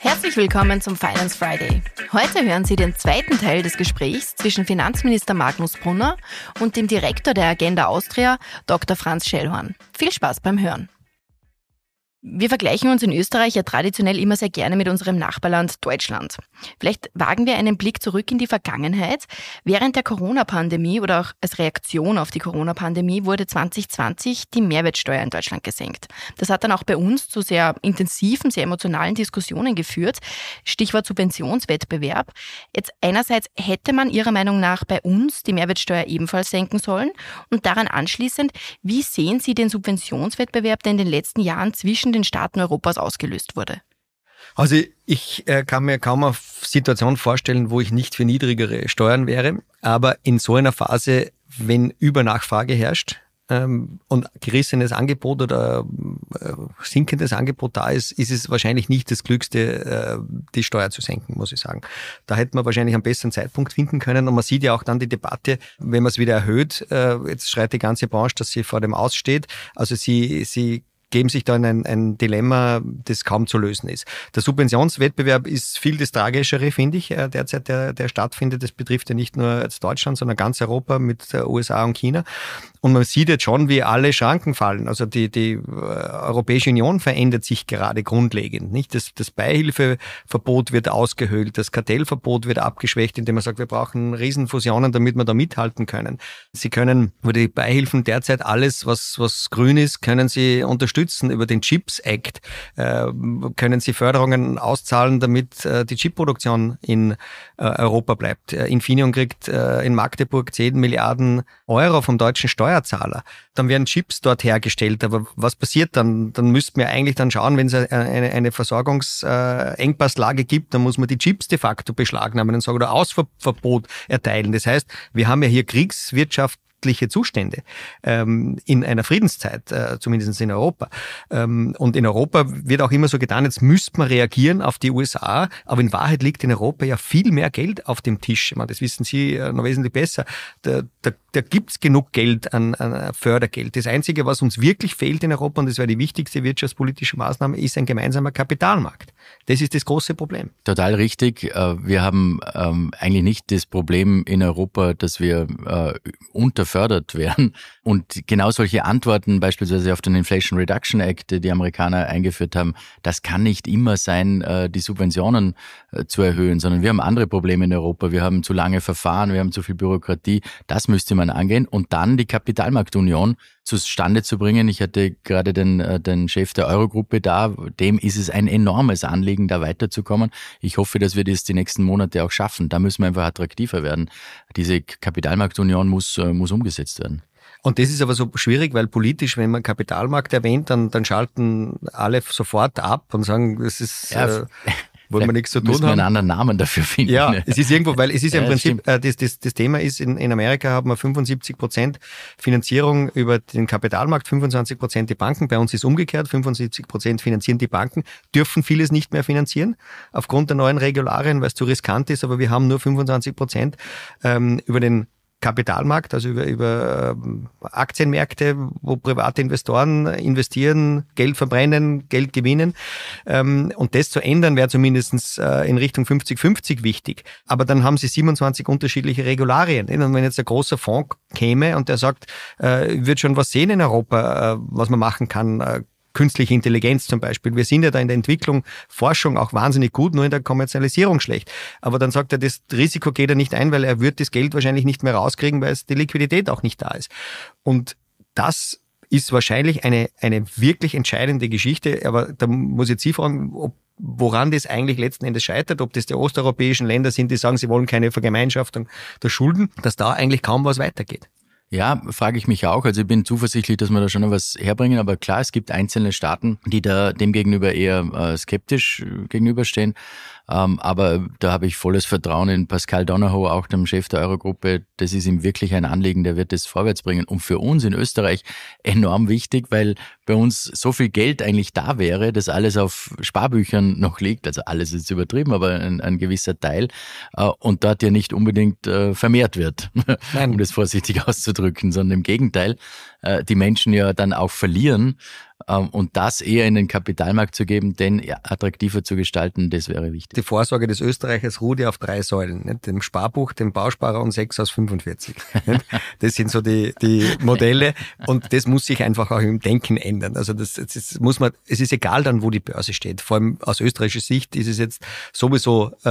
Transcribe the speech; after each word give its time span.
Herzlich 0.00 0.36
willkommen 0.36 0.80
zum 0.80 0.96
Finance 0.96 1.36
Friday. 1.36 1.82
Heute 2.12 2.44
hören 2.44 2.64
Sie 2.64 2.76
den 2.76 2.94
zweiten 2.94 3.38
Teil 3.38 3.62
des 3.62 3.76
Gesprächs 3.76 4.36
zwischen 4.36 4.66
Finanzminister 4.66 5.34
Magnus 5.34 5.72
Brunner 5.74 6.16
und 6.60 6.76
dem 6.76 6.86
Direktor 6.86 7.34
der 7.34 7.46
Agenda 7.46 7.86
Austria, 7.86 8.38
Dr. 8.66 8.96
Franz 8.96 9.26
Schellhorn. 9.26 9.74
Viel 9.96 10.12
Spaß 10.12 10.40
beim 10.40 10.60
Hören. 10.60 10.88
Wir 12.22 12.48
vergleichen 12.48 12.90
uns 12.90 13.02
in 13.02 13.12
Österreich 13.12 13.54
ja 13.54 13.62
traditionell 13.62 14.18
immer 14.18 14.36
sehr 14.36 14.48
gerne 14.48 14.74
mit 14.74 14.88
unserem 14.88 15.16
Nachbarland 15.16 15.84
Deutschland. 15.84 16.38
Vielleicht 16.80 17.10
wagen 17.14 17.46
wir 17.46 17.56
einen 17.56 17.76
Blick 17.76 18.02
zurück 18.02 18.30
in 18.32 18.38
die 18.38 18.48
Vergangenheit. 18.48 19.26
Während 19.64 19.94
der 19.94 20.02
Corona-Pandemie 20.02 21.00
oder 21.00 21.20
auch 21.20 21.32
als 21.40 21.58
Reaktion 21.58 22.18
auf 22.18 22.30
die 22.30 22.40
Corona-Pandemie 22.40 23.26
wurde 23.26 23.46
2020 23.46 24.50
die 24.50 24.60
Mehrwertsteuer 24.60 25.22
in 25.22 25.30
Deutschland 25.30 25.62
gesenkt. 25.62 26.06
Das 26.38 26.48
hat 26.48 26.64
dann 26.64 26.72
auch 26.72 26.82
bei 26.82 26.96
uns 26.96 27.28
zu 27.28 27.42
sehr 27.42 27.76
intensiven, 27.82 28.50
sehr 28.50 28.64
emotionalen 28.64 29.14
Diskussionen 29.14 29.74
geführt. 29.74 30.18
Stichwort 30.64 31.06
Subventionswettbewerb. 31.06 32.32
Jetzt 32.74 32.92
einerseits 33.02 33.46
hätte 33.56 33.92
man 33.92 34.10
Ihrer 34.10 34.32
Meinung 34.32 34.58
nach 34.58 34.84
bei 34.84 35.00
uns 35.02 35.44
die 35.44 35.52
Mehrwertsteuer 35.52 36.06
ebenfalls 36.06 36.50
senken 36.50 36.80
sollen 36.80 37.10
und 37.50 37.66
daran 37.66 37.86
anschließend, 37.86 38.52
wie 38.82 39.02
sehen 39.02 39.38
Sie 39.38 39.54
den 39.54 39.68
Subventionswettbewerb, 39.68 40.82
der 40.82 40.92
in 40.92 40.98
den 40.98 41.06
letzten 41.06 41.42
Jahren 41.42 41.72
zwischen 41.72 42.15
den 42.16 42.24
Staaten 42.24 42.60
Europas 42.60 42.98
ausgelöst 42.98 43.56
wurde? 43.56 43.80
Also 44.54 44.76
ich 45.04 45.46
äh, 45.48 45.64
kann 45.64 45.84
mir 45.84 45.98
kaum 45.98 46.24
eine 46.24 46.34
Situation 46.62 47.16
vorstellen, 47.16 47.70
wo 47.70 47.80
ich 47.80 47.92
nicht 47.92 48.14
für 48.14 48.24
niedrigere 48.24 48.88
Steuern 48.88 49.26
wäre. 49.26 49.58
Aber 49.82 50.16
in 50.22 50.38
so 50.38 50.56
einer 50.56 50.72
Phase, 50.72 51.32
wenn 51.58 51.92
Übernachfrage 51.98 52.74
herrscht, 52.74 53.20
ähm, 53.48 54.00
und 54.08 54.26
gerissenes 54.40 54.92
Angebot 54.92 55.40
oder 55.42 55.84
äh, 56.40 56.52
sinkendes 56.82 57.32
Angebot 57.32 57.76
da 57.76 57.90
ist, 57.90 58.12
ist 58.12 58.30
es 58.30 58.50
wahrscheinlich 58.50 58.88
nicht 58.88 59.10
das 59.10 59.22
Glückste, 59.22 59.84
äh, 59.84 60.18
die 60.54 60.64
Steuer 60.64 60.90
zu 60.90 61.00
senken, 61.00 61.34
muss 61.36 61.52
ich 61.52 61.60
sagen. 61.60 61.82
Da 62.26 62.34
hätte 62.34 62.56
man 62.56 62.64
wahrscheinlich 62.64 62.94
einen 62.94 63.02
besseren 63.02 63.32
Zeitpunkt 63.32 63.72
finden 63.72 64.00
können. 64.00 64.26
Und 64.26 64.34
man 64.34 64.42
sieht 64.42 64.62
ja 64.62 64.74
auch 64.74 64.82
dann 64.82 64.98
die 64.98 65.08
Debatte, 65.08 65.58
wenn 65.78 66.02
man 66.02 66.10
es 66.10 66.18
wieder 66.18 66.34
erhöht, 66.34 66.86
äh, 66.90 67.16
jetzt 67.28 67.50
schreit 67.50 67.72
die 67.72 67.78
ganze 67.78 68.08
Branche, 68.08 68.34
dass 68.36 68.50
sie 68.50 68.64
vor 68.64 68.80
dem 68.80 68.94
Aussteht. 68.94 69.46
Also 69.74 69.94
sie, 69.94 70.44
sie 70.44 70.82
geben 71.10 71.28
sich 71.28 71.44
da 71.44 71.56
in 71.56 71.64
ein, 71.64 71.86
ein 71.86 72.18
Dilemma, 72.18 72.80
das 72.84 73.24
kaum 73.24 73.46
zu 73.46 73.58
lösen 73.58 73.88
ist. 73.88 74.06
Der 74.34 74.42
Subventionswettbewerb 74.42 75.46
ist 75.46 75.78
viel 75.78 75.96
das 75.96 76.10
Tragischere, 76.10 76.72
finde 76.72 76.98
ich, 76.98 77.10
äh, 77.12 77.28
derzeit, 77.28 77.68
der, 77.68 77.92
der 77.92 78.08
stattfindet. 78.08 78.62
Das 78.62 78.72
betrifft 78.72 79.08
ja 79.08 79.14
nicht 79.14 79.36
nur 79.36 79.66
Deutschland, 79.80 80.18
sondern 80.18 80.36
ganz 80.36 80.60
Europa 80.60 80.98
mit 80.98 81.32
USA 81.34 81.84
und 81.84 81.96
China. 81.96 82.24
Und 82.80 82.92
man 82.92 83.04
sieht 83.04 83.28
jetzt 83.28 83.44
schon, 83.44 83.68
wie 83.68 83.82
alle 83.82 84.12
Schranken 84.12 84.54
fallen. 84.54 84.88
Also 84.88 85.06
die, 85.06 85.30
die 85.30 85.52
äh, 85.52 85.60
Europäische 85.60 86.70
Union 86.70 87.00
verändert 87.00 87.44
sich 87.44 87.66
gerade 87.66 88.02
grundlegend. 88.02 88.72
Nicht? 88.72 88.94
Das, 88.94 89.12
das 89.14 89.30
Beihilfeverbot 89.30 90.72
wird 90.72 90.88
ausgehöhlt, 90.88 91.56
das 91.56 91.72
Kartellverbot 91.72 92.46
wird 92.46 92.58
abgeschwächt, 92.58 93.18
indem 93.18 93.36
man 93.36 93.42
sagt, 93.42 93.58
wir 93.58 93.66
brauchen 93.66 94.14
Riesenfusionen, 94.14 94.92
damit 94.92 95.16
wir 95.16 95.24
da 95.24 95.34
mithalten 95.34 95.86
können. 95.86 96.18
Sie 96.52 96.70
können 96.70 97.12
über 97.22 97.32
die 97.32 97.48
Beihilfen 97.48 98.04
derzeit 98.04 98.44
alles, 98.44 98.86
was, 98.86 99.18
was 99.18 99.50
grün 99.50 99.76
ist, 99.76 100.02
können 100.02 100.28
Sie 100.28 100.62
unterstützen. 100.62 100.95
Über 100.96 101.46
den 101.46 101.62
Chips 101.62 101.98
Act 102.00 102.40
äh, 102.76 103.06
können 103.56 103.80
Sie 103.80 103.92
Förderungen 103.92 104.58
auszahlen, 104.58 105.20
damit 105.20 105.64
äh, 105.64 105.84
die 105.84 105.96
Chipproduktion 105.96 106.78
in 106.82 107.12
äh, 107.56 107.64
Europa 107.64 108.14
bleibt. 108.14 108.52
Infineon 108.52 109.12
kriegt 109.12 109.48
in 109.48 109.94
Magdeburg 109.94 110.54
10 110.54 110.78
Milliarden 110.78 111.42
Euro 111.66 112.02
vom 112.02 112.18
deutschen 112.18 112.48
Steuer 112.48 112.66
Steuerzahler. 112.66 113.22
Dann 113.54 113.68
werden 113.68 113.86
Chips 113.86 114.20
dort 114.20 114.44
hergestellt. 114.44 115.04
Aber 115.04 115.26
was 115.36 115.56
passiert 115.56 115.96
dann? 115.96 116.32
Dann 116.32 116.50
müssten 116.50 116.78
wir 116.78 116.88
eigentlich 116.88 117.14
dann 117.14 117.30
schauen, 117.30 117.56
wenn 117.56 117.68
es 117.68 117.74
eine, 117.74 118.32
eine 118.32 118.52
Versorgungsengpasslage 118.52 120.44
gibt, 120.44 120.74
dann 120.74 120.82
muss 120.82 120.98
man 120.98 121.08
die 121.08 121.18
Chips 121.18 121.48
de 121.48 121.58
facto 121.58 121.92
beschlagnahmen 121.92 122.54
und 122.54 122.60
sagen 122.60 122.76
oder 122.76 122.92
Ausverbot 122.92 123.86
erteilen. 124.08 124.52
Das 124.52 124.66
heißt, 124.66 124.86
wir 125.12 125.28
haben 125.28 125.42
ja 125.42 125.48
hier 125.48 125.64
Kriegswirtschaft 125.64 126.58
wirtschaftliche 126.76 127.08
Zustände 127.08 127.62
ähm, 128.02 128.58
in 128.64 128.84
einer 128.84 129.04
Friedenszeit, 129.04 129.72
äh, 129.72 129.98
zumindest 129.98 130.40
in 130.40 130.50
Europa. 130.50 130.88
Ähm, 131.30 131.74
und 131.78 131.96
in 131.96 132.06
Europa 132.06 132.44
wird 132.46 132.82
auch 132.82 132.92
immer 132.92 133.08
so 133.08 133.18
getan, 133.18 133.44
jetzt 133.44 133.62
müsste 133.62 133.98
man 133.98 134.08
reagieren 134.08 134.62
auf 134.62 134.78
die 134.78 134.90
USA, 134.90 135.48
aber 135.64 135.80
in 135.80 135.92
Wahrheit 135.92 136.22
liegt 136.22 136.44
in 136.44 136.50
Europa 136.50 136.84
ja 136.84 136.96
viel 136.96 137.32
mehr 137.32 137.50
Geld 137.50 137.86
auf 137.86 138.00
dem 138.00 138.20
Tisch. 138.20 138.54
meine, 138.54 138.68
das 138.68 138.80
wissen 138.80 139.04
Sie 139.04 139.34
äh, 139.34 139.52
noch 139.52 139.64
wesentlich 139.64 139.92
besser. 139.92 140.24
Da, 140.62 140.82
da, 141.02 141.10
da 141.36 141.42
gibt 141.42 141.82
genug 141.82 142.12
Geld 142.12 142.54
an, 142.54 142.74
an 142.76 143.12
Fördergeld. 143.12 143.76
Das 143.76 143.86
Einzige, 143.86 144.24
was 144.24 144.40
uns 144.40 144.58
wirklich 144.58 144.94
fehlt 144.94 145.22
in 145.22 145.32
Europa, 145.32 145.60
und 145.60 145.68
das 145.68 145.76
wäre 145.76 145.86
die 145.86 145.98
wichtigste 145.98 146.42
wirtschaftspolitische 146.42 147.18
Maßnahme, 147.18 147.58
ist 147.58 147.76
ein 147.76 147.84
gemeinsamer 147.84 148.30
Kapitalmarkt. 148.30 149.12
Das 149.46 149.60
ist 149.60 149.74
das 149.74 149.84
große 149.84 150.14
Problem. 150.14 150.50
Total 150.64 150.94
richtig. 150.94 151.44
Äh, 151.44 151.86
wir 151.86 152.02
haben 152.02 152.40
ähm, 152.54 152.90
eigentlich 152.98 153.22
nicht 153.22 153.50
das 153.50 153.66
Problem 153.66 154.24
in 154.26 154.42
Europa, 154.42 154.94
dass 154.94 155.20
wir 155.20 155.46
äh, 155.66 155.94
unterfördert 156.32 157.14
werden. 157.14 157.54
Und 157.82 158.22
genau 158.26 158.50
solche 158.50 158.84
Antworten, 158.84 159.38
beispielsweise 159.38 159.92
auf 159.92 160.00
den 160.00 160.14
Inflation 160.14 160.58
Reduction 160.58 161.00
Act, 161.00 161.30
die 161.30 161.40
die 161.40 161.50
Amerikaner 161.50 162.06
eingeführt 162.06 162.56
haben, 162.56 162.74
das 163.02 163.22
kann 163.22 163.42
nicht 163.42 163.68
immer 163.68 163.98
sein, 163.98 164.40
äh, 164.40 164.70
die 164.70 164.80
Subventionen 164.80 165.54
zu 166.08 166.22
erhöhen, 166.22 166.60
sondern 166.60 166.82
wir 166.82 166.90
haben 166.90 167.00
andere 167.00 167.26
Probleme 167.26 167.64
in 167.64 167.72
Europa. 167.72 168.10
Wir 168.10 168.22
haben 168.22 168.42
zu 168.42 168.52
lange 168.52 168.80
Verfahren, 168.80 169.32
wir 169.32 169.40
haben 169.40 169.52
zu 169.52 169.62
viel 169.62 169.74
Bürokratie. 169.74 170.42
Das 170.66 170.88
müsste 170.88 171.14
man 171.14 171.25
angehen. 171.30 171.66
Und 171.66 171.92
dann 171.92 172.16
die 172.16 172.26
Kapitalmarktunion 172.26 173.36
zustande 173.62 174.22
zu 174.22 174.38
bringen. 174.38 174.68
Ich 174.68 174.80
hatte 174.80 175.12
gerade 175.24 175.52
den, 175.52 175.80
äh, 175.80 176.00
den 176.00 176.28
Chef 176.28 176.52
der 176.52 176.66
Eurogruppe 176.66 177.20
da. 177.20 177.54
Dem 177.80 177.98
ist 177.98 178.16
es 178.16 178.30
ein 178.30 178.46
enormes 178.46 179.04
Anliegen, 179.04 179.48
da 179.48 179.60
weiterzukommen. 179.60 180.30
Ich 180.60 180.78
hoffe, 180.78 180.98
dass 180.98 181.16
wir 181.16 181.24
das 181.24 181.44
die 181.44 181.54
nächsten 181.54 181.82
Monate 181.82 182.24
auch 182.24 182.30
schaffen. 182.30 182.68
Da 182.68 182.78
müssen 182.78 183.02
wir 183.02 183.08
einfach 183.08 183.24
attraktiver 183.24 183.82
werden. 183.82 184.10
Diese 184.56 184.80
Kapitalmarktunion 184.80 185.88
muss, 185.88 186.18
äh, 186.18 186.32
muss 186.32 186.52
umgesetzt 186.52 187.00
werden. 187.00 187.22
Und 187.66 187.80
das 187.80 187.90
ist 187.90 188.00
aber 188.00 188.14
so 188.14 188.30
schwierig, 188.36 188.74
weil 188.74 188.86
politisch, 188.86 189.36
wenn 189.36 189.50
man 189.50 189.64
Kapitalmarkt 189.64 190.32
erwähnt, 190.32 190.70
dann, 190.70 190.88
dann 190.92 191.04
schalten 191.04 191.80
alle 191.92 192.22
sofort 192.22 192.78
ab 192.78 193.12
und 193.12 193.24
sagen, 193.24 193.60
das 193.60 193.80
ist 193.80 194.12
ja, 194.12 194.42
äh, 194.42 194.46
wollen 195.08 195.26
wir 195.26 195.32
nichts 195.32 195.50
zu 195.50 195.60
tun 195.60 195.74
haben. 195.76 195.84
einen 195.84 196.00
anderen 196.00 196.26
Namen 196.26 196.58
dafür 196.58 196.82
finden. 196.82 197.12
Ja, 197.12 197.34
es 197.46 197.58
ist 197.58 197.70
irgendwo, 197.70 197.96
weil 197.96 198.10
es 198.10 198.22
ist 198.22 198.34
ja 198.34 198.40
im 198.40 198.46
Prinzip, 198.46 198.86
äh, 198.86 198.98
das, 198.98 199.16
das, 199.16 199.38
das 199.38 199.54
Thema 199.54 199.80
ist, 199.80 200.00
in, 200.00 200.16
in 200.16 200.32
Amerika 200.32 200.70
haben 200.70 200.90
wir 200.90 200.96
75 200.96 201.56
Prozent 201.56 201.98
Finanzierung 202.38 203.08
über 203.10 203.38
den 203.38 203.66
Kapitalmarkt, 203.66 204.28
25 204.28 204.78
Prozent 204.78 205.10
die 205.10 205.14
Banken. 205.14 205.48
Bei 205.48 205.58
uns 205.58 205.72
ist 205.74 205.84
umgekehrt, 205.84 206.28
75 206.28 206.88
Prozent 206.88 207.22
finanzieren 207.22 207.58
die 207.58 207.68
Banken, 207.68 208.04
dürfen 208.34 208.62
vieles 208.62 208.92
nicht 208.92 209.12
mehr 209.12 209.24
finanzieren, 209.24 209.76
aufgrund 210.12 210.50
der 210.50 210.56
neuen 210.56 210.78
Regularien, 210.78 211.40
weil 211.40 211.48
es 211.48 211.54
zu 211.54 211.64
riskant 211.64 212.10
ist, 212.10 212.24
aber 212.24 212.38
wir 212.38 212.50
haben 212.50 212.68
nur 212.68 212.80
25 212.80 213.34
Prozent 213.34 213.76
ähm, 214.22 214.60
über 214.66 214.80
den 214.80 215.06
Kapitalmarkt, 215.40 216.14
also 216.14 216.30
über, 216.30 216.44
über 216.44 217.14
ähm, 217.16 217.48
Aktienmärkte, 217.60 218.56
wo 218.80 218.96
private 218.96 219.42
Investoren 219.42 220.06
investieren, 220.06 221.04
Geld 221.14 221.36
verbrennen, 221.36 222.08
Geld 222.08 222.32
gewinnen. 222.32 222.74
Ähm, 223.26 223.72
und 223.76 223.94
das 223.94 224.10
zu 224.10 224.20
ändern, 224.20 224.56
wäre 224.56 224.68
zumindest 224.68 225.38
äh, 225.38 225.64
in 225.68 225.76
Richtung 225.76 226.04
50-50 226.04 226.82
wichtig. 226.82 227.24
Aber 227.46 227.64
dann 227.64 227.84
haben 227.84 227.98
sie 227.98 228.08
27 228.08 228.66
unterschiedliche 228.66 229.26
Regularien. 229.26 229.88
Und 229.88 230.14
wenn 230.14 230.24
jetzt 230.24 230.38
ein 230.38 230.44
großer 230.44 230.78
Fonds 230.78 231.16
käme 231.34 231.76
und 231.76 231.88
der 231.88 231.98
sagt, 231.98 232.26
äh, 232.58 233.04
wird 233.06 233.20
schon 233.20 233.36
was 233.36 233.50
sehen 233.50 233.70
in 233.70 233.82
Europa, 233.82 234.54
äh, 234.54 234.56
was 234.58 234.88
man 234.88 234.98
machen 234.98 235.28
kann, 235.28 235.84
künstliche 236.16 236.54
Intelligenz 236.54 237.06
zum 237.06 237.20
Beispiel. 237.20 237.54
Wir 237.54 237.66
sind 237.66 237.82
ja 237.82 237.90
da 237.90 238.00
in 238.00 238.08
der 238.08 238.14
Entwicklung, 238.14 238.64
Forschung 238.88 239.36
auch 239.36 239.52
wahnsinnig 239.52 239.92
gut, 239.92 240.14
nur 240.14 240.24
in 240.24 240.30
der 240.30 240.40
Kommerzialisierung 240.40 241.20
schlecht. 241.20 241.52
Aber 241.82 241.98
dann 241.98 242.10
sagt 242.10 242.32
er, 242.32 242.38
das 242.38 242.62
Risiko 242.72 243.12
geht 243.12 243.28
er 243.28 243.36
nicht 243.36 243.52
ein, 243.52 243.70
weil 243.70 243.84
er 243.84 244.00
wird 244.00 244.18
das 244.18 244.30
Geld 244.30 244.54
wahrscheinlich 244.54 244.86
nicht 244.86 245.02
mehr 245.02 245.14
rauskriegen, 245.14 245.60
weil 245.60 245.72
es 245.72 245.84
die 245.84 245.94
Liquidität 245.94 246.48
auch 246.48 246.62
nicht 246.62 246.80
da 246.80 246.88
ist. 246.88 247.10
Und 247.62 247.96
das 248.34 248.80
ist 249.10 249.30
wahrscheinlich 249.30 249.84
eine, 249.84 250.08
eine 250.18 250.44
wirklich 250.56 250.94
entscheidende 250.94 251.50
Geschichte. 251.50 252.00
Aber 252.06 252.32
da 252.32 252.46
muss 252.46 252.88
ich 252.88 252.98
Sie 252.98 253.12
fragen, 253.12 253.52
ob 253.54 253.74
woran 253.98 254.50
das 254.50 254.66
eigentlich 254.66 254.98
letzten 254.98 255.24
Endes 255.24 255.42
scheitert, 255.44 255.80
ob 255.80 255.92
das 255.92 256.06
die 256.06 256.14
osteuropäischen 256.14 256.86
Länder 256.86 257.10
sind, 257.10 257.30
die 257.30 257.36
sagen, 257.36 257.56
sie 257.56 257.70
wollen 257.70 257.86
keine 257.86 258.12
Vergemeinschaftung 258.12 258.88
der 259.22 259.30
Schulden, 259.30 259.70
dass 259.80 259.96
da 259.96 260.12
eigentlich 260.12 260.42
kaum 260.42 260.64
was 260.64 260.78
weitergeht. 260.78 261.30
Ja, 261.68 262.00
frage 262.10 262.38
ich 262.38 262.46
mich 262.46 262.64
auch. 262.64 262.84
Also 262.84 263.00
ich 263.00 263.06
bin 263.08 263.24
zuversichtlich, 263.24 263.76
dass 263.76 263.90
wir 263.90 264.00
da 264.00 264.08
schon 264.08 264.22
noch 264.22 264.30
was 264.30 264.56
herbringen. 264.58 265.00
Aber 265.00 265.16
klar, 265.16 265.40
es 265.40 265.50
gibt 265.50 265.72
einzelne 265.72 266.12
Staaten, 266.12 266.58
die 266.64 266.80
da 266.80 267.12
dem 267.12 267.32
gegenüber 267.32 267.72
eher 267.72 268.04
äh, 268.14 268.36
skeptisch 268.36 269.00
äh, 269.00 269.26
gegenüberstehen. 269.28 269.94
Ähm, 270.48 270.78
aber 270.78 271.26
da 271.40 271.50
habe 271.50 271.66
ich 271.66 271.76
volles 271.76 272.04
Vertrauen 272.04 272.48
in 272.48 272.68
Pascal 272.68 273.04
Donahoe, 273.04 273.50
auch 273.50 273.66
dem 273.66 273.86
Chef 273.86 274.08
der 274.08 274.20
Eurogruppe. 274.20 274.86
Das 274.96 275.12
ist 275.12 275.26
ihm 275.26 275.42
wirklich 275.42 275.74
ein 275.74 275.84
Anliegen, 275.84 276.22
der 276.22 276.36
wird 276.36 276.52
das 276.52 276.66
vorwärts 276.66 277.02
bringen. 277.02 277.24
Und 277.24 277.40
für 277.40 277.58
uns 277.58 277.84
in 277.84 277.94
Österreich 277.94 278.42
enorm 278.84 279.28
wichtig, 279.28 279.66
weil 279.70 279.96
bei 280.24 280.34
uns 280.34 280.64
so 280.64 280.92
viel 280.92 281.08
Geld 281.08 281.42
eigentlich 281.42 281.72
da 281.72 281.98
wäre, 281.98 282.32
dass 282.32 282.48
alles 282.48 282.76
auf 282.76 283.14
Sparbüchern 283.20 283.98
noch 283.98 284.20
liegt. 284.20 284.46
Also 284.46 284.62
alles 284.66 284.92
ist 284.92 285.10
übertrieben, 285.10 285.52
aber 285.52 285.80
ein, 285.80 286.00
ein 286.00 286.18
gewisser 286.18 286.58
Teil. 286.58 286.88
Äh, 287.36 287.50
und 287.58 287.82
dort 287.82 288.02
ja 288.02 288.10
nicht 288.10 288.32
unbedingt 288.32 288.86
äh, 288.86 289.14
vermehrt 289.14 289.56
wird, 289.56 289.90
um 290.44 290.58
das 290.58 290.70
vorsichtig 290.70 291.22
auszudrücken 291.26 291.92
sondern 291.92 292.18
im 292.18 292.22
Gegenteil, 292.22 292.76
äh, 293.22 293.42
die 293.42 293.54
Menschen 293.54 293.92
ja 293.92 294.12
dann 294.12 294.32
auch 294.32 294.50
verlieren. 294.50 295.18
Ähm, 295.68 295.88
und 295.88 296.16
das 296.16 296.40
eher 296.40 296.66
in 296.66 296.74
den 296.74 296.88
Kapitalmarkt 296.88 297.54
zu 297.54 297.66
geben, 297.66 297.94
den 297.94 298.22
attraktiver 298.42 299.02
zu 299.02 299.16
gestalten, 299.16 299.70
das 299.70 299.88
wäre 299.88 300.12
wichtig. 300.12 300.36
Die 300.36 300.42
Vorsorge 300.42 300.86
des 300.86 301.00
Österreichers 301.00 301.60
ruht 301.60 301.80
ja 301.80 301.88
auf 301.88 301.98
drei 301.98 302.22
Säulen, 302.22 302.64
nicht? 302.64 302.86
dem 302.86 303.02
Sparbuch, 303.02 303.52
dem 303.52 303.72
Bausparer 303.72 304.22
und 304.22 304.30
6 304.30 304.60
aus 304.60 304.70
45. 304.70 305.34
Das 306.20 306.34
sind 306.34 306.50
so 306.50 306.60
die, 306.60 306.94
die 307.02 307.28
Modelle 307.42 307.94
und 308.26 308.52
das 308.52 308.66
muss 308.66 308.86
sich 308.86 309.02
einfach 309.02 309.30
auch 309.30 309.40
im 309.40 309.60
Denken 309.60 309.96
ändern. 309.96 310.36
Also 310.36 310.52
das, 310.52 310.74
das 310.74 311.18
muss 311.20 311.40
man, 311.40 311.52
es 311.66 311.80
ist 311.80 311.92
egal 311.92 312.22
dann, 312.22 312.42
wo 312.42 312.50
die 312.50 312.60
Börse 312.60 312.92
steht. 312.92 313.20
Vor 313.20 313.36
allem 313.36 313.58
aus 313.60 313.80
österreichischer 313.80 314.24
Sicht 314.24 314.56
ist 314.56 314.66
es 314.66 314.78
jetzt 314.78 315.02
sowieso 315.32 315.92
äh, 316.04 316.08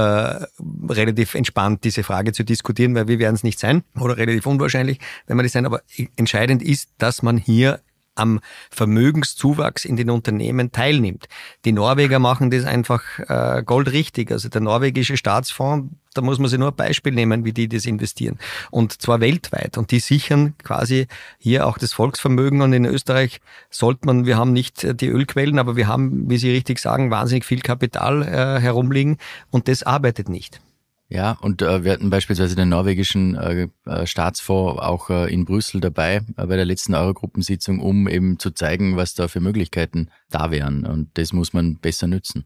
relativ 0.88 1.34
entspannt, 1.34 1.84
diese 1.84 2.02
Frage 2.02 2.32
zu 2.32 2.44
diskutieren, 2.44 2.94
weil 2.94 3.08
wir 3.08 3.18
werden 3.18 3.34
es 3.34 3.42
nicht 3.42 3.58
sein 3.58 3.82
oder 3.98 4.16
relativ 4.16 4.46
unwahrscheinlich, 4.46 4.98
wenn 5.26 5.36
wir 5.36 5.42
das 5.42 5.52
sein. 5.52 5.66
Aber 5.66 5.82
entscheidend 6.16 6.62
ist, 6.62 6.90
dass 6.98 7.22
man 7.22 7.36
hier 7.36 7.80
am 8.16 8.40
Vermögenszuwachs 8.70 9.84
in 9.84 9.96
den 9.96 10.10
Unternehmen 10.10 10.72
teilnimmt. 10.72 11.26
Die 11.64 11.72
Norweger 11.72 12.18
machen 12.18 12.50
das 12.50 12.64
einfach 12.64 13.02
äh, 13.28 13.62
goldrichtig. 13.62 14.30
Also 14.32 14.48
der 14.48 14.60
norwegische 14.60 15.16
Staatsfonds, 15.16 15.94
da 16.14 16.22
muss 16.22 16.38
man 16.38 16.48
sich 16.48 16.58
nur 16.58 16.70
ein 16.70 16.76
Beispiel 16.76 17.12
nehmen, 17.12 17.44
wie 17.44 17.52
die 17.52 17.68
das 17.68 17.84
investieren. 17.84 18.38
Und 18.70 19.00
zwar 19.00 19.20
weltweit. 19.20 19.78
Und 19.78 19.90
die 19.90 20.00
sichern 20.00 20.54
quasi 20.62 21.06
hier 21.38 21.66
auch 21.66 21.78
das 21.78 21.92
Volksvermögen. 21.92 22.62
Und 22.62 22.72
in 22.72 22.86
Österreich 22.86 23.40
sollte 23.70 24.06
man, 24.06 24.26
wir 24.26 24.36
haben 24.36 24.52
nicht 24.52 25.00
die 25.00 25.08
Ölquellen, 25.08 25.58
aber 25.58 25.76
wir 25.76 25.86
haben, 25.86 26.28
wie 26.28 26.38
Sie 26.38 26.50
richtig 26.50 26.78
sagen, 26.78 27.10
wahnsinnig 27.10 27.44
viel 27.44 27.60
Kapital 27.60 28.22
äh, 28.22 28.60
herumliegen. 28.60 29.18
Und 29.50 29.68
das 29.68 29.82
arbeitet 29.82 30.28
nicht. 30.28 30.60
Ja, 31.08 31.32
und 31.40 31.62
äh, 31.62 31.84
wir 31.84 31.92
hatten 31.92 32.10
beispielsweise 32.10 32.56
den 32.56 32.70
norwegischen 32.70 33.36
äh, 33.36 33.68
äh, 33.84 34.06
Staatsfonds 34.06 34.82
auch 34.82 35.08
äh, 35.08 35.32
in 35.32 35.44
Brüssel 35.44 35.80
dabei 35.80 36.16
äh, 36.16 36.46
bei 36.46 36.56
der 36.56 36.64
letzten 36.64 36.94
Eurogruppensitzung, 36.94 37.78
um 37.78 38.08
eben 38.08 38.40
zu 38.40 38.50
zeigen, 38.50 38.96
was 38.96 39.14
da 39.14 39.28
für 39.28 39.40
Möglichkeiten 39.40 40.10
da 40.30 40.50
wären. 40.50 40.84
Und 40.84 41.16
das 41.16 41.32
muss 41.32 41.52
man 41.52 41.78
besser 41.78 42.08
nützen. 42.08 42.44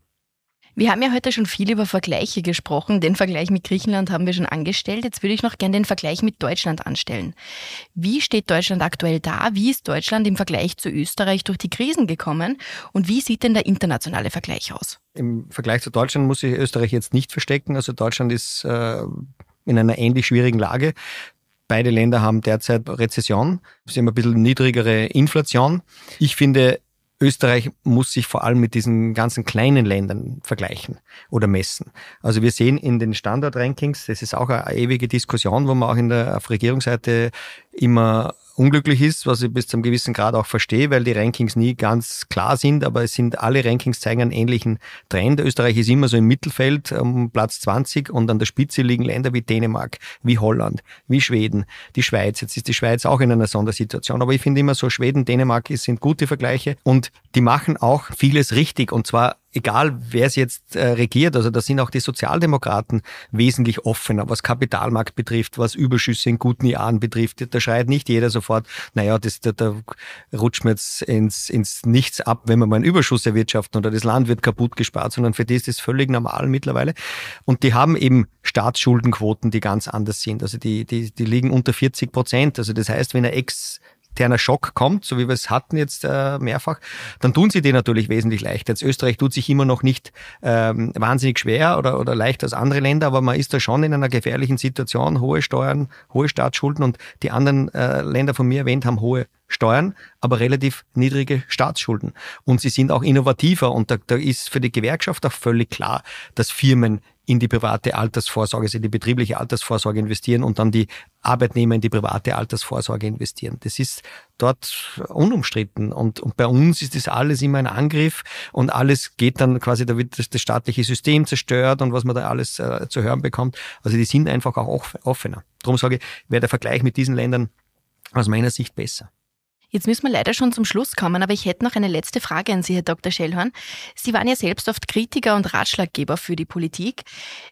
Wir 0.80 0.92
haben 0.92 1.02
ja 1.02 1.12
heute 1.12 1.30
schon 1.30 1.44
viel 1.44 1.70
über 1.70 1.84
Vergleiche 1.84 2.40
gesprochen. 2.40 3.02
Den 3.02 3.14
Vergleich 3.14 3.50
mit 3.50 3.64
Griechenland 3.64 4.10
haben 4.10 4.24
wir 4.24 4.32
schon 4.32 4.46
angestellt. 4.46 5.04
Jetzt 5.04 5.22
würde 5.22 5.34
ich 5.34 5.42
noch 5.42 5.58
gerne 5.58 5.76
den 5.76 5.84
Vergleich 5.84 6.22
mit 6.22 6.42
Deutschland 6.42 6.86
anstellen. 6.86 7.34
Wie 7.94 8.22
steht 8.22 8.50
Deutschland 8.50 8.80
aktuell 8.80 9.20
da? 9.20 9.50
Wie 9.52 9.70
ist 9.70 9.86
Deutschland 9.86 10.26
im 10.26 10.36
Vergleich 10.36 10.78
zu 10.78 10.88
Österreich 10.88 11.44
durch 11.44 11.58
die 11.58 11.68
Krisen 11.68 12.06
gekommen? 12.06 12.56
Und 12.92 13.08
wie 13.08 13.20
sieht 13.20 13.42
denn 13.42 13.52
der 13.52 13.66
internationale 13.66 14.30
Vergleich 14.30 14.72
aus? 14.72 15.00
Im 15.12 15.50
Vergleich 15.50 15.82
zu 15.82 15.90
Deutschland 15.90 16.26
muss 16.26 16.40
sich 16.40 16.54
Österreich 16.54 16.92
jetzt 16.92 17.12
nicht 17.12 17.30
verstecken. 17.30 17.76
Also 17.76 17.92
Deutschland 17.92 18.32
ist 18.32 18.64
äh, 18.64 19.02
in 19.66 19.78
einer 19.78 19.98
ähnlich 19.98 20.28
schwierigen 20.28 20.58
Lage. 20.58 20.94
Beide 21.68 21.90
Länder 21.90 22.22
haben 22.22 22.40
derzeit 22.40 22.88
Rezession. 22.88 23.60
Sie 23.84 24.00
haben 24.00 24.08
ein 24.08 24.14
bisschen 24.14 24.40
niedrigere 24.40 25.04
Inflation. 25.08 25.82
Ich 26.18 26.36
finde, 26.36 26.80
Österreich 27.20 27.70
muss 27.84 28.12
sich 28.12 28.26
vor 28.26 28.44
allem 28.44 28.60
mit 28.60 28.74
diesen 28.74 29.12
ganzen 29.12 29.44
kleinen 29.44 29.84
Ländern 29.84 30.40
vergleichen 30.42 30.98
oder 31.28 31.46
messen. 31.46 31.92
Also 32.22 32.40
wir 32.40 32.50
sehen 32.50 32.78
in 32.78 32.98
den 32.98 33.14
Standortrankings, 33.14 34.06
das 34.06 34.22
ist 34.22 34.34
auch 34.34 34.48
eine 34.48 34.74
ewige 34.74 35.06
Diskussion, 35.06 35.68
wo 35.68 35.74
man 35.74 35.90
auch 35.90 35.96
in 35.96 36.08
der 36.08 36.36
auf 36.36 36.48
Regierungsseite 36.48 37.30
immer 37.72 38.34
unglücklich 38.56 39.00
ist, 39.00 39.26
was 39.26 39.42
ich 39.42 39.52
bis 39.52 39.66
zum 39.66 39.82
gewissen 39.82 40.14
Grad 40.14 40.34
auch 40.34 40.46
verstehe, 40.46 40.90
weil 40.90 41.04
die 41.04 41.12
Rankings 41.12 41.56
nie 41.56 41.74
ganz 41.74 42.28
klar 42.28 42.56
sind, 42.56 42.84
aber 42.84 43.02
es 43.04 43.14
sind 43.14 43.38
alle 43.38 43.64
Rankings 43.64 44.00
zeigen 44.00 44.22
einen 44.22 44.30
ähnlichen 44.30 44.78
Trend. 45.08 45.40
Österreich 45.40 45.76
ist 45.76 45.88
immer 45.88 46.08
so 46.08 46.16
im 46.16 46.26
Mittelfeld 46.26 46.92
um 46.92 47.30
Platz 47.30 47.60
20 47.60 48.10
und 48.10 48.30
an 48.30 48.38
der 48.38 48.46
Spitze 48.46 48.82
liegen 48.82 49.04
Länder 49.04 49.32
wie 49.32 49.42
Dänemark, 49.42 49.98
wie 50.22 50.38
Holland, 50.38 50.82
wie 51.08 51.20
Schweden, 51.20 51.64
die 51.96 52.02
Schweiz. 52.02 52.40
Jetzt 52.40 52.56
ist 52.56 52.68
die 52.68 52.74
Schweiz 52.74 53.06
auch 53.06 53.20
in 53.20 53.32
einer 53.32 53.46
Sondersituation, 53.46 54.22
aber 54.22 54.32
ich 54.32 54.40
finde 54.40 54.60
immer 54.60 54.74
so 54.74 54.90
Schweden, 54.90 55.24
Dänemark 55.24 55.68
sind 55.70 56.00
gute 56.00 56.26
Vergleiche 56.26 56.76
und 56.82 57.10
die 57.34 57.40
machen 57.40 57.76
auch 57.76 58.04
vieles 58.16 58.54
richtig 58.54 58.92
und 58.92 59.06
zwar 59.06 59.39
egal 59.52 59.98
wer 60.10 60.26
es 60.26 60.36
jetzt 60.36 60.76
äh, 60.76 60.92
regiert, 60.92 61.36
also 61.36 61.50
da 61.50 61.60
sind 61.60 61.80
auch 61.80 61.90
die 61.90 62.00
Sozialdemokraten 62.00 63.02
wesentlich 63.32 63.84
offener, 63.84 64.28
was 64.28 64.42
Kapitalmarkt 64.42 65.14
betrifft, 65.14 65.58
was 65.58 65.74
Überschüsse 65.74 66.30
in 66.30 66.38
guten 66.38 66.66
Jahren 66.66 67.00
betrifft. 67.00 67.52
Da 67.52 67.60
schreit 67.60 67.88
nicht 67.88 68.08
jeder 68.08 68.30
sofort, 68.30 68.66
naja, 68.94 69.18
das, 69.18 69.40
da, 69.40 69.52
da 69.52 69.74
rutscht 70.32 70.64
man 70.64 70.74
jetzt 70.74 71.02
ins, 71.02 71.50
ins 71.50 71.84
Nichts 71.84 72.20
ab, 72.20 72.42
wenn 72.46 72.58
man 72.58 72.68
mal 72.68 72.76
einen 72.76 72.84
Überschuss 72.84 73.26
erwirtschaften 73.26 73.78
oder 73.78 73.90
das 73.90 74.04
Land 74.04 74.28
wird 74.28 74.42
kaputt 74.42 74.76
gespart, 74.76 75.12
sondern 75.12 75.34
für 75.34 75.44
die 75.44 75.56
ist 75.56 75.68
das 75.68 75.80
völlig 75.80 76.10
normal 76.10 76.46
mittlerweile. 76.46 76.94
Und 77.44 77.62
die 77.62 77.74
haben 77.74 77.96
eben 77.96 78.26
Staatsschuldenquoten, 78.42 79.50
die 79.50 79.60
ganz 79.60 79.88
anders 79.88 80.22
sind. 80.22 80.42
Also 80.42 80.58
die, 80.58 80.84
die, 80.84 81.12
die 81.12 81.24
liegen 81.24 81.50
unter 81.50 81.72
40 81.72 82.12
Prozent. 82.12 82.58
Also 82.58 82.72
das 82.72 82.88
heißt, 82.88 83.14
wenn 83.14 83.24
ein 83.24 83.32
Ex 83.32 83.80
externer 84.20 84.38
Schock 84.38 84.74
kommt, 84.74 85.06
so 85.06 85.16
wie 85.16 85.28
wir 85.28 85.32
es 85.32 85.48
hatten 85.48 85.78
jetzt 85.78 86.04
äh, 86.04 86.38
mehrfach, 86.38 86.78
dann 87.20 87.32
tun 87.32 87.48
sie 87.48 87.62
den 87.62 87.74
natürlich 87.74 88.10
wesentlich 88.10 88.42
leichter. 88.42 88.72
Jetzt 88.72 88.82
Österreich 88.82 89.16
tut 89.16 89.32
sich 89.32 89.48
immer 89.48 89.64
noch 89.64 89.82
nicht 89.82 90.12
ähm, 90.42 90.92
wahnsinnig 90.94 91.38
schwer 91.38 91.78
oder, 91.78 91.98
oder 91.98 92.14
leichter 92.14 92.44
als 92.44 92.52
andere 92.52 92.80
Länder, 92.80 93.06
aber 93.06 93.22
man 93.22 93.38
ist 93.38 93.54
da 93.54 93.60
schon 93.60 93.82
in 93.82 93.94
einer 93.94 94.10
gefährlichen 94.10 94.58
Situation, 94.58 95.22
hohe 95.22 95.40
Steuern, 95.40 95.88
hohe 96.12 96.28
Staatsschulden 96.28 96.84
und 96.84 96.98
die 97.22 97.30
anderen 97.30 97.72
äh, 97.72 98.02
Länder 98.02 98.34
von 98.34 98.46
mir 98.46 98.58
erwähnt 98.58 98.84
haben 98.84 99.00
hohe 99.00 99.26
Steuern, 99.48 99.94
aber 100.20 100.38
relativ 100.38 100.84
niedrige 100.94 101.42
Staatsschulden. 101.48 102.12
Und 102.44 102.60
sie 102.60 102.68
sind 102.68 102.92
auch 102.92 103.02
innovativer 103.02 103.72
und 103.72 103.90
da, 103.90 103.96
da 104.06 104.16
ist 104.16 104.50
für 104.50 104.60
die 104.60 104.70
Gewerkschaft 104.70 105.24
auch 105.24 105.32
völlig 105.32 105.70
klar, 105.70 106.02
dass 106.34 106.50
Firmen 106.50 107.00
in 107.30 107.38
die 107.38 107.46
private 107.46 107.94
Altersvorsorge, 107.94 108.64
also 108.64 108.78
in 108.78 108.82
die 108.82 108.88
betriebliche 108.88 109.38
Altersvorsorge 109.38 110.00
investieren 110.00 110.42
und 110.42 110.58
dann 110.58 110.72
die 110.72 110.88
Arbeitnehmer 111.22 111.76
in 111.76 111.80
die 111.80 111.88
private 111.88 112.34
Altersvorsorge 112.34 113.06
investieren. 113.06 113.58
Das 113.60 113.78
ist 113.78 114.02
dort 114.36 115.00
unumstritten. 115.08 115.92
Und, 115.92 116.18
und 116.18 116.36
bei 116.36 116.48
uns 116.48 116.82
ist 116.82 116.96
das 116.96 117.06
alles 117.06 117.40
immer 117.40 117.58
ein 117.58 117.68
Angriff 117.68 118.24
und 118.52 118.70
alles 118.74 119.16
geht 119.16 119.40
dann 119.40 119.60
quasi, 119.60 119.86
da 119.86 119.96
wird 119.96 120.18
das, 120.18 120.28
das 120.28 120.40
staatliche 120.40 120.82
System 120.82 121.24
zerstört 121.24 121.82
und 121.82 121.92
was 121.92 122.02
man 122.02 122.16
da 122.16 122.28
alles 122.28 122.58
äh, 122.58 122.88
zu 122.88 123.00
hören 123.02 123.22
bekommt. 123.22 123.56
Also 123.84 123.96
die 123.96 124.04
sind 124.04 124.28
einfach 124.28 124.56
auch 124.56 124.86
offener. 125.04 125.44
Darum 125.62 125.78
sage 125.78 125.96
ich, 125.96 126.02
wäre 126.28 126.40
der 126.40 126.48
Vergleich 126.48 126.82
mit 126.82 126.96
diesen 126.96 127.14
Ländern 127.14 127.50
aus 128.12 128.26
meiner 128.26 128.50
Sicht 128.50 128.74
besser. 128.74 129.10
Jetzt 129.70 129.86
müssen 129.86 130.02
wir 130.02 130.10
leider 130.10 130.34
schon 130.34 130.52
zum 130.52 130.64
Schluss 130.64 130.96
kommen, 130.96 131.22
aber 131.22 131.32
ich 131.32 131.44
hätte 131.44 131.64
noch 131.64 131.76
eine 131.76 131.86
letzte 131.86 132.20
Frage 132.20 132.52
an 132.52 132.64
Sie, 132.64 132.74
Herr 132.74 132.82
Dr. 132.82 133.12
Schellhorn. 133.12 133.52
Sie 133.94 134.12
waren 134.12 134.26
ja 134.26 134.34
selbst 134.34 134.68
oft 134.68 134.88
Kritiker 134.88 135.36
und 135.36 135.54
Ratschlaggeber 135.54 136.16
für 136.16 136.34
die 136.34 136.44
Politik. 136.44 137.02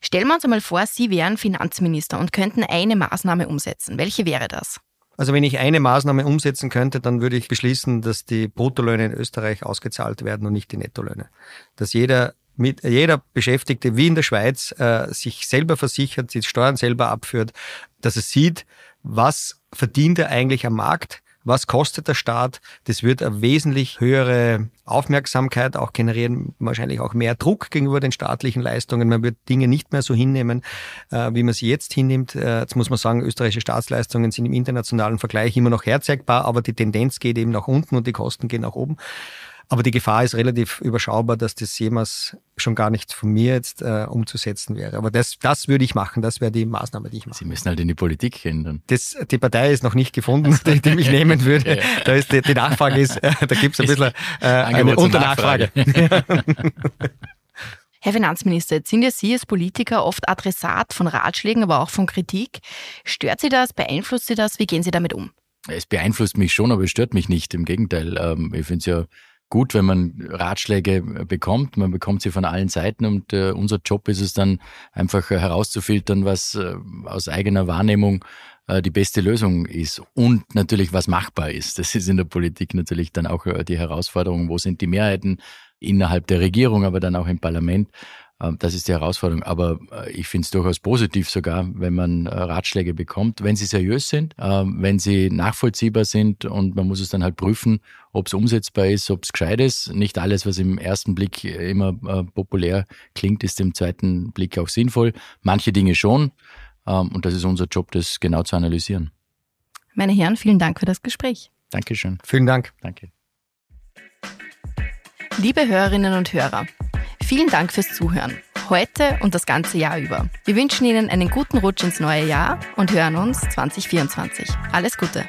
Stellen 0.00 0.26
wir 0.26 0.34
uns 0.34 0.44
einmal 0.44 0.60
vor, 0.60 0.84
Sie 0.86 1.10
wären 1.10 1.36
Finanzminister 1.36 2.18
und 2.18 2.32
könnten 2.32 2.64
eine 2.64 2.96
Maßnahme 2.96 3.46
umsetzen. 3.46 3.98
Welche 3.98 4.26
wäre 4.26 4.48
das? 4.48 4.80
Also 5.16 5.32
wenn 5.32 5.44
ich 5.44 5.58
eine 5.58 5.78
Maßnahme 5.78 6.26
umsetzen 6.26 6.70
könnte, 6.70 7.00
dann 7.00 7.20
würde 7.20 7.36
ich 7.36 7.46
beschließen, 7.48 8.02
dass 8.02 8.24
die 8.24 8.48
Bruttolöhne 8.48 9.06
in 9.06 9.12
Österreich 9.12 9.64
ausgezahlt 9.64 10.24
werden 10.24 10.46
und 10.46 10.52
nicht 10.52 10.72
die 10.72 10.76
Nettolöhne. 10.76 11.28
Dass 11.76 11.92
jeder 11.92 12.34
mit 12.56 12.82
jeder 12.82 13.22
Beschäftigte 13.34 13.96
wie 13.96 14.08
in 14.08 14.16
der 14.16 14.24
Schweiz 14.24 14.74
äh, 14.78 15.06
sich 15.12 15.46
selber 15.46 15.76
versichert, 15.76 16.34
die 16.34 16.42
Steuern 16.42 16.76
selber 16.76 17.08
abführt, 17.08 17.52
dass 18.00 18.16
er 18.16 18.22
sieht, 18.22 18.66
was 19.04 19.60
verdient 19.72 20.18
er 20.18 20.30
eigentlich 20.30 20.66
am 20.66 20.74
Markt, 20.74 21.22
was 21.48 21.66
kostet 21.66 22.06
der 22.06 22.14
Staat? 22.14 22.60
Das 22.84 23.02
wird 23.02 23.22
eine 23.22 23.40
wesentlich 23.40 24.00
höhere 24.00 24.68
Aufmerksamkeit 24.84 25.76
auch 25.76 25.92
generieren, 25.92 26.54
wahrscheinlich 26.58 27.00
auch 27.00 27.14
mehr 27.14 27.34
Druck 27.34 27.70
gegenüber 27.70 28.00
den 28.00 28.12
staatlichen 28.12 28.62
Leistungen. 28.62 29.08
Man 29.08 29.22
wird 29.22 29.36
Dinge 29.48 29.66
nicht 29.66 29.92
mehr 29.92 30.02
so 30.02 30.14
hinnehmen, 30.14 30.62
äh, 31.10 31.30
wie 31.32 31.42
man 31.42 31.54
sie 31.54 31.68
jetzt 31.68 31.92
hinnimmt. 31.92 32.34
Äh, 32.34 32.60
jetzt 32.60 32.76
muss 32.76 32.90
man 32.90 32.98
sagen, 32.98 33.22
österreichische 33.22 33.60
Staatsleistungen 33.60 34.30
sind 34.30 34.46
im 34.46 34.52
internationalen 34.52 35.18
Vergleich 35.18 35.56
immer 35.56 35.70
noch 35.70 35.84
herzeigbar, 35.86 36.44
aber 36.44 36.62
die 36.62 36.74
Tendenz 36.74 37.18
geht 37.18 37.38
eben 37.38 37.50
nach 37.50 37.66
unten 37.66 37.96
und 37.96 38.06
die 38.06 38.12
Kosten 38.12 38.48
gehen 38.48 38.62
nach 38.62 38.74
oben. 38.74 38.96
Aber 39.70 39.82
die 39.82 39.90
Gefahr 39.90 40.24
ist 40.24 40.34
relativ 40.34 40.80
überschaubar, 40.80 41.36
dass 41.36 41.54
das 41.54 41.78
jemals 41.78 42.38
schon 42.56 42.74
gar 42.74 42.88
nicht 42.88 43.12
von 43.12 43.30
mir 43.30 43.52
jetzt 43.52 43.82
äh, 43.82 44.06
umzusetzen 44.08 44.76
wäre. 44.76 44.96
Aber 44.96 45.10
das, 45.10 45.38
das 45.38 45.68
würde 45.68 45.84
ich 45.84 45.94
machen. 45.94 46.22
Das 46.22 46.40
wäre 46.40 46.50
die 46.50 46.64
Maßnahme, 46.64 47.10
die 47.10 47.18
ich 47.18 47.26
mache. 47.26 47.36
Sie 47.38 47.44
müssen 47.44 47.68
halt 47.68 47.78
in 47.78 47.86
die 47.86 47.94
Politik 47.94 48.46
ändern. 48.46 48.82
Das, 48.86 49.14
die 49.30 49.36
Partei 49.36 49.70
ist 49.70 49.82
noch 49.82 49.94
nicht 49.94 50.14
gefunden, 50.14 50.58
die, 50.66 50.80
die 50.80 50.94
mich 50.94 51.10
nehmen 51.10 51.44
würde. 51.44 51.76
Ja. 51.76 51.82
Da 52.06 52.14
ist 52.14 52.32
die, 52.32 52.40
die 52.40 52.54
Nachfrage 52.54 52.98
ist, 52.98 53.22
äh, 53.22 53.32
da 53.46 53.54
gibt 53.54 53.74
es 53.74 53.80
ein 53.80 53.86
bisschen 53.88 54.12
äh, 54.40 54.46
eine 54.46 54.96
Unternachfrage. 54.96 55.70
Herr 58.00 58.12
Finanzminister, 58.12 58.76
jetzt 58.76 58.88
sind 58.88 59.02
ja 59.02 59.10
Sie 59.10 59.32
als 59.34 59.44
Politiker 59.44 60.04
oft 60.04 60.28
Adressat 60.28 60.94
von 60.94 61.08
Ratschlägen, 61.08 61.62
aber 61.62 61.80
auch 61.80 61.90
von 61.90 62.06
Kritik. 62.06 62.60
Stört 63.04 63.40
Sie 63.40 63.50
das? 63.50 63.74
Beeinflusst 63.74 64.28
Sie 64.28 64.34
das? 64.34 64.58
Wie 64.58 64.66
gehen 64.66 64.82
Sie 64.82 64.92
damit 64.92 65.12
um? 65.12 65.32
Es 65.66 65.84
beeinflusst 65.84 66.38
mich 66.38 66.54
schon, 66.54 66.72
aber 66.72 66.84
es 66.84 66.90
stört 66.90 67.12
mich 67.12 67.28
nicht. 67.28 67.52
Im 67.52 67.64
Gegenteil. 67.64 68.16
Ähm, 68.18 68.54
ich 68.54 68.66
finde 68.66 68.78
es 68.78 68.86
ja 68.86 69.04
gut, 69.50 69.74
wenn 69.74 69.84
man 69.84 70.28
Ratschläge 70.28 70.96
äh, 70.96 71.24
bekommt. 71.24 71.76
Man 71.76 71.90
bekommt 71.90 72.22
sie 72.22 72.30
von 72.30 72.44
allen 72.44 72.68
Seiten 72.68 73.04
und 73.04 73.32
äh, 73.32 73.50
unser 73.50 73.78
Job 73.84 74.08
ist 74.08 74.20
es 74.20 74.32
dann 74.32 74.60
einfach 74.92 75.30
herauszufiltern, 75.30 76.24
was 76.24 76.54
äh, 76.54 76.74
aus 77.04 77.28
eigener 77.28 77.66
Wahrnehmung 77.66 78.24
äh, 78.66 78.82
die 78.82 78.90
beste 78.90 79.20
Lösung 79.20 79.66
ist 79.66 80.02
und 80.14 80.54
natürlich 80.54 80.92
was 80.92 81.08
machbar 81.08 81.50
ist. 81.50 81.78
Das 81.78 81.94
ist 81.94 82.08
in 82.08 82.16
der 82.16 82.24
Politik 82.24 82.74
natürlich 82.74 83.12
dann 83.12 83.26
auch 83.26 83.46
äh, 83.46 83.64
die 83.64 83.78
Herausforderung, 83.78 84.48
wo 84.48 84.58
sind 84.58 84.80
die 84.80 84.86
Mehrheiten 84.86 85.38
innerhalb 85.80 86.26
der 86.26 86.40
Regierung, 86.40 86.84
aber 86.84 87.00
dann 87.00 87.16
auch 87.16 87.26
im 87.26 87.38
Parlament. 87.38 87.88
Ähm, 88.40 88.56
das 88.58 88.74
ist 88.74 88.88
die 88.88 88.92
Herausforderung. 88.92 89.42
Aber 89.42 89.78
äh, 89.92 90.10
ich 90.12 90.28
finde 90.28 90.44
es 90.44 90.50
durchaus 90.50 90.78
positiv 90.78 91.28
sogar, 91.28 91.68
wenn 91.74 91.94
man 91.94 92.26
äh, 92.26 92.34
Ratschläge 92.34 92.94
bekommt, 92.94 93.42
wenn 93.42 93.56
sie 93.56 93.66
seriös 93.66 94.08
sind, 94.08 94.34
ähm, 94.38 94.76
wenn 94.80 94.98
sie 94.98 95.30
nachvollziehbar 95.30 96.04
sind 96.04 96.44
und 96.44 96.76
man 96.76 96.86
muss 96.86 97.00
es 97.00 97.08
dann 97.08 97.22
halt 97.22 97.36
prüfen, 97.36 97.80
ob 98.12 98.26
es 98.26 98.34
umsetzbar 98.34 98.86
ist, 98.86 99.10
ob 99.10 99.24
es 99.24 99.32
gescheit 99.32 99.60
ist. 99.60 99.92
Nicht 99.94 100.18
alles, 100.18 100.46
was 100.46 100.58
im 100.58 100.78
ersten 100.78 101.14
Blick 101.14 101.44
immer 101.44 101.96
äh, 102.06 102.24
populär 102.24 102.86
klingt, 103.14 103.44
ist 103.44 103.60
im 103.60 103.74
zweiten 103.74 104.32
Blick 104.32 104.58
auch 104.58 104.68
sinnvoll. 104.68 105.12
Manche 105.42 105.72
Dinge 105.72 105.94
schon. 105.94 106.32
Ähm, 106.86 107.08
und 107.08 107.24
das 107.24 107.34
ist 107.34 107.44
unser 107.44 107.66
Job, 107.66 107.90
das 107.92 108.20
genau 108.20 108.42
zu 108.42 108.56
analysieren. 108.56 109.10
Meine 109.94 110.12
Herren, 110.12 110.36
vielen 110.36 110.58
Dank 110.58 110.78
für 110.78 110.86
das 110.86 111.02
Gespräch. 111.02 111.50
Dankeschön. 111.70 112.18
Vielen 112.24 112.46
Dank. 112.46 112.72
Danke. 112.80 113.10
Liebe 115.38 115.66
Hörerinnen 115.66 116.14
und 116.14 116.32
Hörer, 116.32 116.66
vielen 117.28 117.48
Dank 117.48 117.72
fürs 117.72 117.94
Zuhören. 117.94 118.38
Heute 118.70 119.18
und 119.20 119.34
das 119.34 119.44
ganze 119.44 119.76
Jahr 119.76 119.98
über. 119.98 120.26
Wir 120.46 120.56
wünschen 120.56 120.86
Ihnen 120.86 121.10
einen 121.10 121.28
guten 121.28 121.58
Rutsch 121.58 121.84
ins 121.84 122.00
neue 122.00 122.26
Jahr 122.26 122.58
und 122.76 122.90
hören 122.92 123.16
uns 123.16 123.40
2024. 123.40 124.48
Alles 124.72 124.96
Gute. 124.96 125.24